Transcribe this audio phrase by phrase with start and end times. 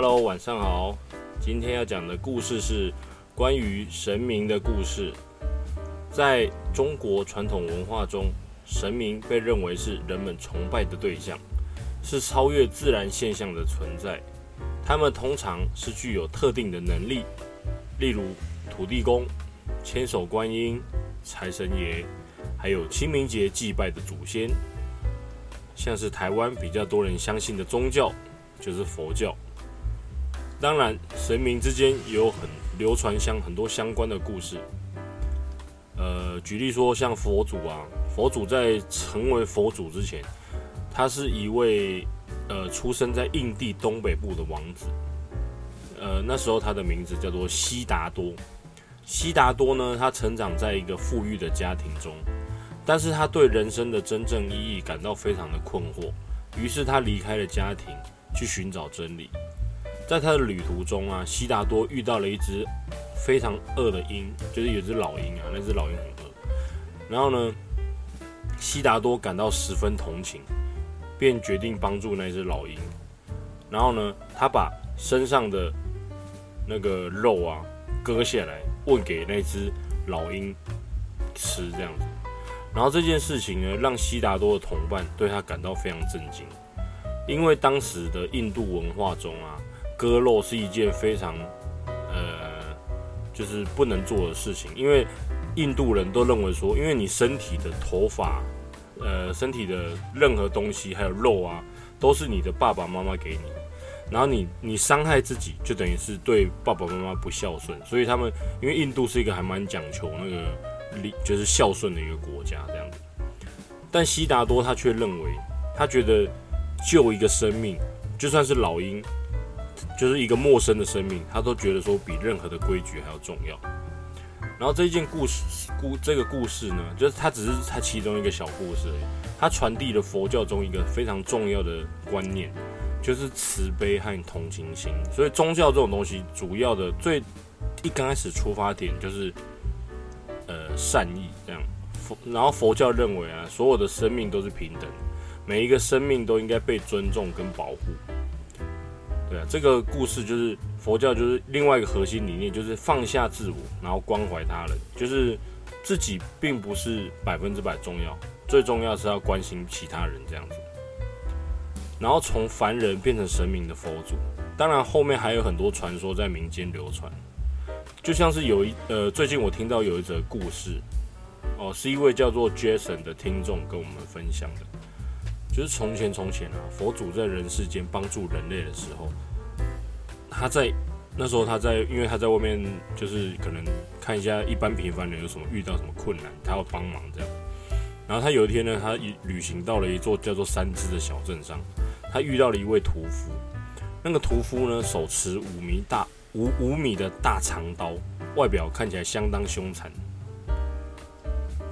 [0.00, 0.96] Hello，晚上好。
[1.40, 2.94] 今天要讲的故事是
[3.34, 5.12] 关于神明的故事。
[6.08, 8.26] 在中国传统文化中，
[8.64, 11.36] 神明被认为是人们崇拜的对象，
[12.00, 14.22] 是超越自然现象的存在。
[14.86, 17.24] 他们通常是具有特定的能力，
[17.98, 18.22] 例如
[18.70, 19.26] 土地公、
[19.82, 20.80] 千手观音、
[21.24, 22.06] 财神爷，
[22.56, 24.48] 还有清明节祭拜的祖先。
[25.74, 28.12] 像是台湾比较多人相信的宗教，
[28.60, 29.34] 就是佛教。
[30.60, 32.48] 当然，神明之间也有很
[32.78, 34.58] 流传相很多相关的故事。
[35.96, 40.20] 呃，举例说，像佛祖啊，佛祖在成为佛祖之前，
[40.92, 42.04] 他是一位
[42.48, 44.86] 呃出生在印地东北部的王子。
[46.00, 48.32] 呃，那时候他的名字叫做悉达多。
[49.04, 52.12] 悉达多呢，他成长在一个富裕的家庭中。
[52.84, 56.10] 但是他对人生的真正意义感到非常的困惑，
[56.60, 57.94] 于是他离开了家庭，
[58.34, 59.30] 去寻找真理。
[60.08, 62.64] 在他的旅途中啊，悉达多遇到了一只
[63.14, 66.30] 非常饿的鹰，就是有只老鹰啊，那只老鹰很饿。
[67.10, 67.54] 然后呢，
[68.58, 70.40] 悉达多感到十分同情，
[71.18, 72.78] 便决定帮助那只老鹰。
[73.70, 75.70] 然后呢，他把身上的
[76.66, 77.60] 那个肉啊
[78.02, 79.70] 割下来，喂给那只
[80.06, 80.56] 老鹰
[81.34, 82.06] 吃，这样子。
[82.74, 86.46] 然后这件事情呢，让悉达多的同伴对他感到非常震惊，
[87.26, 89.60] 因为当时的印度文化中啊，
[89.98, 91.34] 割肉是一件非常
[91.86, 92.74] 呃，
[93.34, 95.06] 就是不能做的事情，因为
[95.56, 98.40] 印度人都认为说，因为你身体的头发、
[99.00, 101.62] 呃，身体的任何东西还有肉啊，
[101.98, 103.50] 都是你的爸爸妈妈给你，
[104.10, 108.32] 然后你你伤害自己，就等于是对爸爸妈妈不孝顺，所以他们
[108.62, 110.42] 因为印度是一个还蛮讲求那个。
[111.22, 112.98] 就是孝顺的一个国家这样子，
[113.92, 115.30] 但悉达多他却认为，
[115.76, 116.26] 他觉得
[116.90, 117.76] 救一个生命，
[118.18, 119.00] 就算是老鹰，
[119.98, 123.58] 就是一个陌生的生命，他都觉得说比任何的规矩还要重要。
[124.58, 129.00] 然后这一件故事故这个故事呢，就是它只是它其中一个小故事，而已，
[129.38, 132.52] 它传递了佛教中一个非常重要的观念，
[133.02, 134.92] 就是慈悲和同情心。
[135.12, 137.22] 所以宗教这种东西，主要的最
[137.82, 139.34] 一刚开始出发点就是。
[140.50, 141.60] 呃，善意这样，
[141.92, 144.88] 佛然后佛教认为啊，所有的生命都是平等，
[145.44, 147.76] 每一个生命都应该被尊重跟保护。
[149.30, 155.38] 对啊，这个故事就是佛教就是另外一个核心理念，就是放下自我，然后关怀他人，就是
[155.82, 158.16] 自己并不是百分之百重要，
[158.48, 160.56] 最重要是要关心其他人这样子。
[162.00, 164.14] 然后从凡人变成神明的佛祖，
[164.56, 167.12] 当然后面还有很多传说在民间流传。
[168.02, 170.80] 就像是有一呃，最近我听到有一则故事，
[171.58, 174.60] 哦，是一位叫做 Jason 的听众跟我们分享的，
[175.58, 179.08] 就是从前从前啊，佛祖在人世间帮助人类的时候，
[180.30, 180.72] 他在
[181.16, 182.64] 那时候他在，因为他在外面
[182.94, 183.64] 就是可能
[184.00, 187.28] 看一下一般平凡人有什么遇到什么困难，他要帮忙这样。
[188.06, 191.58] 然后他有一天呢，他旅行到了一座叫做三芝的小镇上，
[192.12, 193.32] 他遇到了一位屠夫，
[194.00, 196.06] 那个屠夫呢手持五米大。
[196.34, 197.94] 五五米的大长刀，
[198.36, 199.90] 外表看起来相当凶残。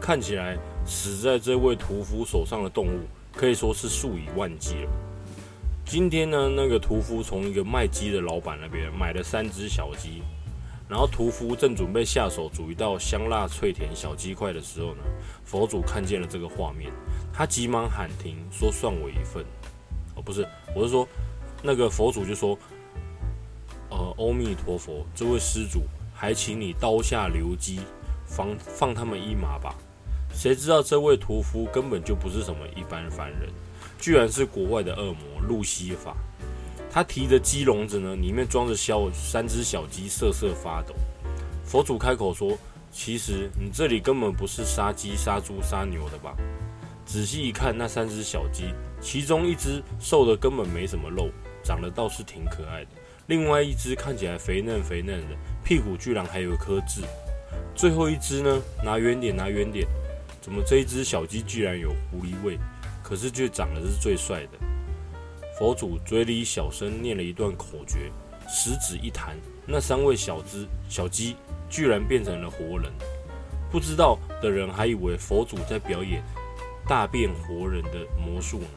[0.01, 3.01] 看起来死在这位屠夫手上的动物
[3.37, 4.91] 可以说是数以万计了。
[5.85, 10.23] 今天呢，那个屠夫从一个卖鸡的老板那边买了三只小鸡，
[10.89, 15.03] 然后屠夫正准备下手煮一道香辣脆甜小鸡块的时候呢，
[15.45, 16.91] 佛祖看见了这个画面，
[17.33, 19.45] 他急忙喊停，说：“算我一份。”
[20.17, 21.07] 哦，不是，我是说，
[21.63, 22.59] 那个佛祖就说。
[23.89, 25.83] 呃，阿弥陀佛，这位施主，
[26.13, 27.79] 还请你刀下留鸡，
[28.27, 29.77] 放放他们一马吧。
[30.37, 33.49] 谁知道这位屠夫根本就不是什么一般凡人，
[33.99, 36.15] 居然是国外的恶魔路西法。
[36.93, 40.95] 他提着鸡笼子呢，里面装着小三只小鸡，瑟瑟发抖。
[41.65, 42.57] 佛祖开口说
[42.93, 46.37] ：“其实你这里根本不是杀鸡、杀猪、杀牛的吧？
[47.07, 51.31] 仔细一看，那三只小鸡，其中一只瘦的根本没什么肉，
[51.65, 52.91] 长得倒是挺可爱的。”
[53.27, 57.01] 另外一只看起来肥嫩肥嫩的，屁股居然还有颗痣。
[57.75, 58.63] 最后一只呢？
[58.85, 59.87] 拿远点，拿远点！
[60.47, 62.57] 怎么这一只小鸡居然有狐狸味？
[63.03, 64.51] 可是却长得是最帅的。
[65.59, 68.13] 佛祖嘴里小声念了一段口诀，
[68.49, 71.35] 食指一弹，那三位小只小鸡
[71.69, 72.93] 居然变成了活人。
[73.73, 76.23] 不知道的人还以为佛祖在表演
[76.87, 78.69] 大变活人的魔术呢。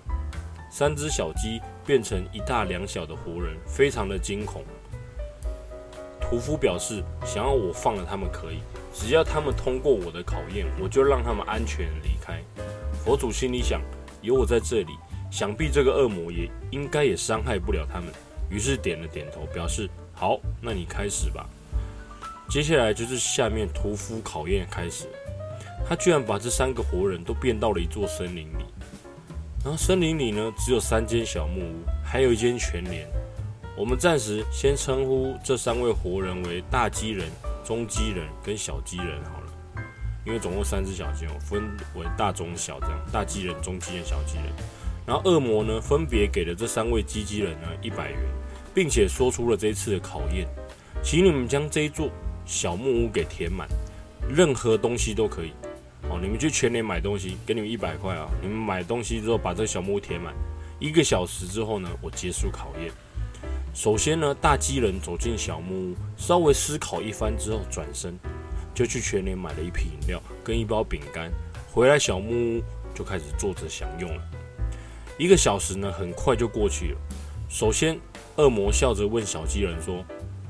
[0.71, 4.63] 三只小鸡变成一大两小的活人，非常的惊恐。
[6.19, 8.57] 屠夫表示，想要我放了他们可以，
[8.93, 12.41] 只要他们通过我的考验，我就让他们安全离开。
[13.03, 13.81] 佛祖心里想，
[14.21, 14.93] 有我在这里，
[15.31, 18.11] 想必这个恶魔也应该也伤害不了他们。
[18.49, 21.47] 于是点了点头，表示好，那你开始吧。
[22.49, 25.07] 接下来就是下面屠夫考验开始。
[25.87, 28.65] 他居然把这三个活人都变到了一座森林里，
[29.63, 33.07] 然后森林里呢只有三间小木屋，还有一间全连。
[33.77, 37.29] 我们暂时先称呼这三位活人为大鸡人、
[37.69, 39.53] 中鸡人跟小鸡人好了，
[40.25, 41.61] 因为总共三只小鸡，我分
[41.93, 42.99] 为大、中、小这样。
[43.13, 44.45] 大鸡人、中鸡人、小鸡人。
[45.05, 48.19] 然后恶魔呢分别给了这三位鸡鸡人呢一百元，
[48.73, 50.47] 并且说出了这一次的考验，
[51.03, 52.09] 请你们将这一座
[52.43, 53.67] 小木屋给填满，
[54.27, 55.51] 任何东西都可以。
[56.09, 58.27] 哦，你们去全联买东西，给你们一百块啊！
[58.41, 60.33] 你们买东西之后，把这个小木屋填满，
[60.79, 62.91] 一个小时之后呢，我结束考验。
[63.81, 68.13] 首先呢，大鸡人走进小木屋，稍微思考一番之后，转身
[68.75, 71.31] 就去全联买了一瓶饮料跟一包饼干，
[71.71, 74.21] 回来小木屋就开始坐着享用了。
[75.17, 76.97] 一个小时呢，很快就过去了。
[77.47, 77.97] 首先，
[78.35, 80.03] 恶魔笑着问小鸡人说：“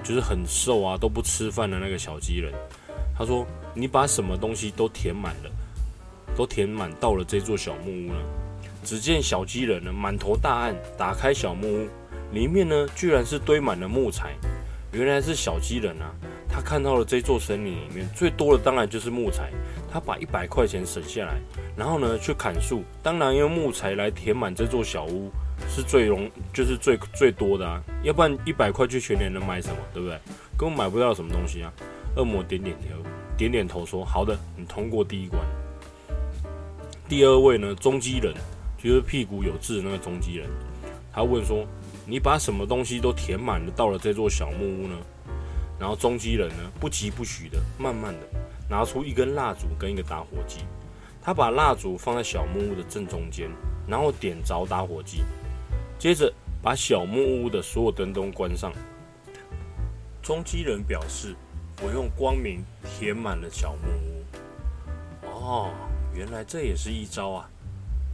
[0.03, 2.51] 就是很瘦啊，都不吃饭的那个小鸡人。”
[3.15, 5.51] 他说：“你把什么东西都填满了，
[6.35, 8.15] 都填满到了这座小木屋呢？”
[8.83, 11.87] 只见小鸡人呢满头大汗，打开小木屋，
[12.31, 14.33] 里面呢居然是堆满了木材。
[14.91, 16.09] 原来是小鸡人啊，
[16.49, 19.51] 他看到了这座森林里面最多的当然就是木材，
[19.91, 21.39] 他把一百块钱省下来，
[21.77, 25.29] 然后呢去砍树，当然用木材来填满这座小屋
[25.67, 30.17] 是最容就是最最多的啊，要不然一百块去全年能买什么，对不对？
[30.57, 31.71] 根本买不到什么东西啊。
[32.15, 35.39] 恶魔点点头，点点头说：“好的，你通过第一关。”
[37.07, 38.33] 第二位呢，中基人，
[38.75, 40.49] 就是屁股有痣那个中基人，
[41.13, 41.63] 他问说
[42.09, 44.95] ：“你把什么东西都填满了，到了这座小木屋呢？”
[45.79, 48.27] 然后中基人呢，不疾不徐的，慢慢的
[48.67, 50.65] 拿出一根蜡烛跟一个打火机，
[51.21, 53.49] 他把蜡烛放在小木屋的正中间，
[53.87, 55.21] 然后点着打火机，
[55.97, 58.73] 接着把小木屋的所有灯都关上。
[60.21, 61.35] 中基人表示。
[61.81, 64.25] 我用光明填满了小木屋。
[65.23, 65.71] 哦，
[66.13, 67.49] 原来这也是一招啊！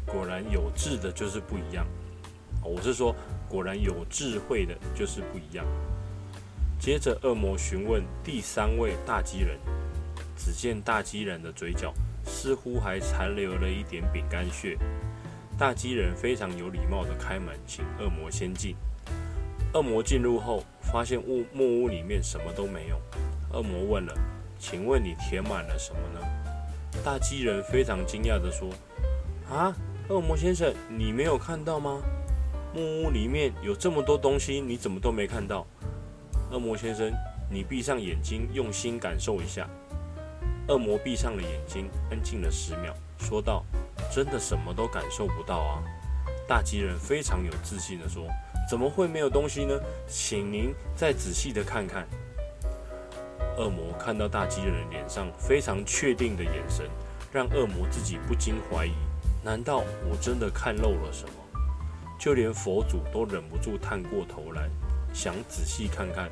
[0.05, 1.83] 果然有志的就是不一样。
[2.65, 3.15] 我是说，
[3.47, 5.65] 果然有智慧的就是不一样。
[6.79, 9.57] 接着，恶魔询问第三位大鸡人，
[10.35, 11.93] 只见大鸡人的嘴角
[12.25, 14.77] 似乎还残留了一点饼干屑。
[15.57, 18.75] 大鸡人非常有礼貌的开门，请恶魔先进。
[19.73, 22.99] 恶魔进入后，发现屋木屋里面什么都没有。
[23.53, 24.13] 恶魔问了
[24.59, 26.25] ：“请问你填满了什么呢？”
[27.03, 28.69] 大鸡人非常惊讶地说
[29.49, 29.73] ：“啊，
[30.09, 32.01] 恶魔先生，你没有看到吗？
[32.75, 35.65] 木屋里面有这么多东西，你怎么都没看到？”
[36.51, 37.09] 恶魔先生，
[37.49, 39.65] 你闭上眼睛，用心感受一下。
[40.67, 43.63] 恶魔闭上了眼睛，安静了十秒，说道
[44.13, 45.81] ：“真的什么都感受不到啊！”
[46.49, 48.27] 大吉人非常有自信地说
[48.69, 49.79] ：“怎么会没有东西呢？
[50.05, 52.05] 请您再仔细的看看。”
[53.57, 56.89] 恶魔看到大吉人脸上非常确定的眼神，
[57.31, 58.91] 让恶魔自己不禁怀疑：
[59.41, 59.77] 难道
[60.09, 61.44] 我真的看漏了什么？
[62.17, 64.69] 就连佛祖都忍不住探过头来，
[65.13, 66.29] 想仔细看看，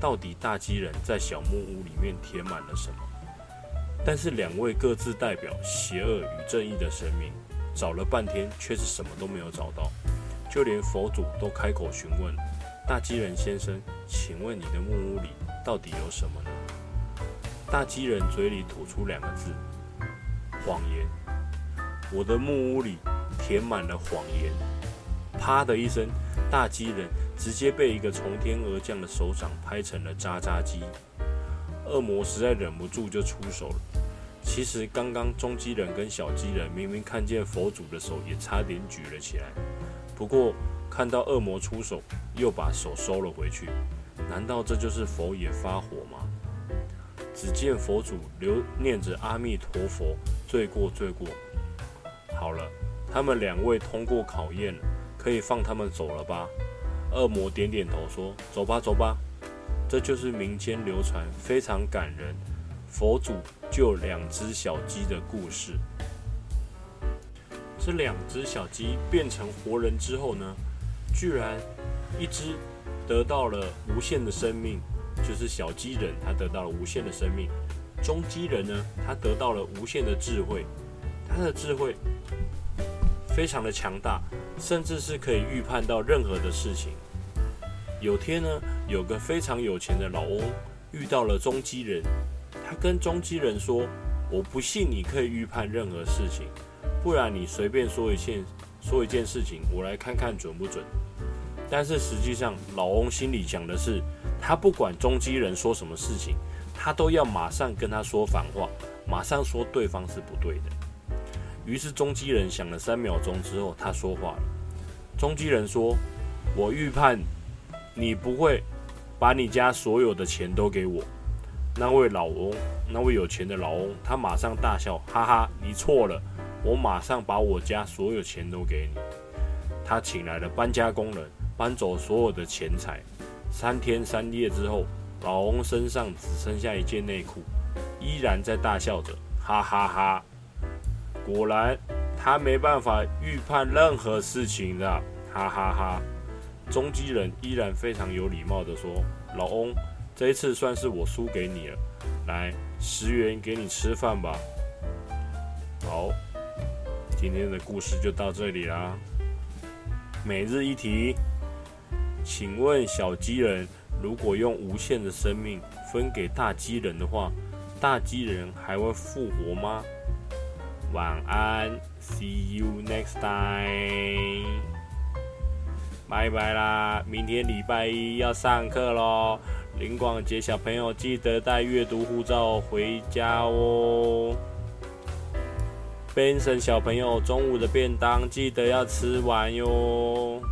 [0.00, 2.96] 到底大鸡人在小木屋里面填满了什么。
[4.04, 7.32] 但是两位各自代表邪恶与正义的神明，
[7.74, 9.90] 找了半天却是什么都没有找到。
[10.50, 12.34] 就连佛祖都开口询问：
[12.88, 15.28] 大鸡人先生，请问你的木屋里？
[15.64, 16.50] 到底有什么呢？
[17.70, 19.52] 大鸡人嘴里吐出两个字：
[20.66, 21.06] 谎言。
[22.10, 22.96] 我的木屋里
[23.38, 24.69] 填满了谎言。
[25.40, 26.06] 啪的一声，
[26.50, 30.82] 大鸡人直接被一个从天而降的手掌拍成了渣渣鸡。
[31.86, 33.76] 恶魔实在忍不住就出手了。
[34.42, 39.46] 其实刚刚中鸡人跟小鸡人明明看见佛祖的手也差点举了起来，
[40.14, 40.52] 不过
[40.90, 42.02] 看到恶魔出手，
[42.36, 43.70] 又把手收了回去。
[44.28, 46.18] 难道这就是佛也发火吗？
[47.34, 50.14] 只见佛祖留念着阿弥陀佛，
[50.46, 51.26] 罪过罪过。
[52.38, 52.62] 好了，
[53.10, 54.80] 他们两位通过考验了，
[55.22, 56.48] 可以放他们走了吧？
[57.12, 59.16] 恶魔点点头说：“走吧，走吧。”
[59.86, 62.34] 这就是民间流传非常感人，
[62.88, 63.34] 佛祖
[63.70, 65.72] 救两只小鸡的故事。
[67.78, 70.56] 这两只小鸡变成活人之后呢，
[71.14, 71.58] 居然
[72.18, 72.54] 一只。
[73.08, 74.80] 得到了无限的生命，
[75.26, 77.48] 就是小鸡人，他得到了无限的生命。
[78.04, 80.64] 中鸡人呢，他得到了无限的智慧，
[81.28, 81.96] 他的智慧
[83.26, 84.22] 非常的强大，
[84.60, 86.92] 甚至是可以预判到任何的事情。
[88.00, 88.48] 有天呢，
[88.88, 90.40] 有个非常有钱的老翁
[90.92, 92.02] 遇到了中基人，
[92.66, 93.86] 他跟中基人说
[94.30, 96.46] ：“我不信你可以预判任何事情，
[97.02, 98.44] 不然你随便说一件
[98.80, 100.84] 说一件事情，我来看看准不准。”
[101.70, 104.02] 但是实际上，老翁心里想的是，
[104.40, 106.34] 他不管中基人说什么事情，
[106.74, 108.68] 他都要马上跟他说反话，
[109.06, 110.70] 马上说对方是不对的。
[111.66, 114.42] 于是中基人想了三秒钟之后，他说话了。
[115.18, 115.96] 中基人说
[116.56, 117.18] ：“我预判
[117.94, 118.62] 你不会
[119.18, 121.04] 把你家所有的钱都给我。”
[121.76, 122.52] 那位老翁，
[122.92, 126.20] 那位有钱的老翁，他马上大笑：“哈哈，你错了，
[126.64, 129.00] 我马上把我家所有钱都给你。”
[129.84, 133.00] 他请来了搬家工人，搬走所有的钱财。
[133.50, 134.84] 三天三夜之后，
[135.22, 137.42] 老翁身上只剩下一件内裤，
[138.00, 140.24] 依然在大笑着：“哈哈哈！”
[141.26, 141.78] 果然，
[142.16, 144.86] 他没办法预判任何事情的，
[145.32, 146.02] 哈哈哈！
[146.70, 149.04] 中基人依然非常有礼貌的说
[149.36, 149.74] ：“老翁，
[150.14, 151.78] 这一次算是我输给你了，
[152.26, 154.38] 来，十元给你吃饭吧。”
[155.82, 156.10] 好，
[157.16, 158.96] 今天的故事就到这里啦。
[160.24, 161.14] 每日一题，
[162.22, 163.66] 请问小鸡人
[164.02, 165.60] 如果用无限的生命
[165.92, 167.32] 分给大鸡人的话，
[167.80, 169.82] 大鸡人还会复活吗？
[170.92, 171.70] 晚安
[172.00, 174.60] ，See you next time，
[176.08, 177.00] 拜拜啦！
[177.06, 179.38] 明天礼拜一要上课喽，
[179.78, 184.34] 林广杰小朋友记得带阅读护照回家哦。
[186.12, 190.42] Benson 小朋友中午的便当记得要吃完哟。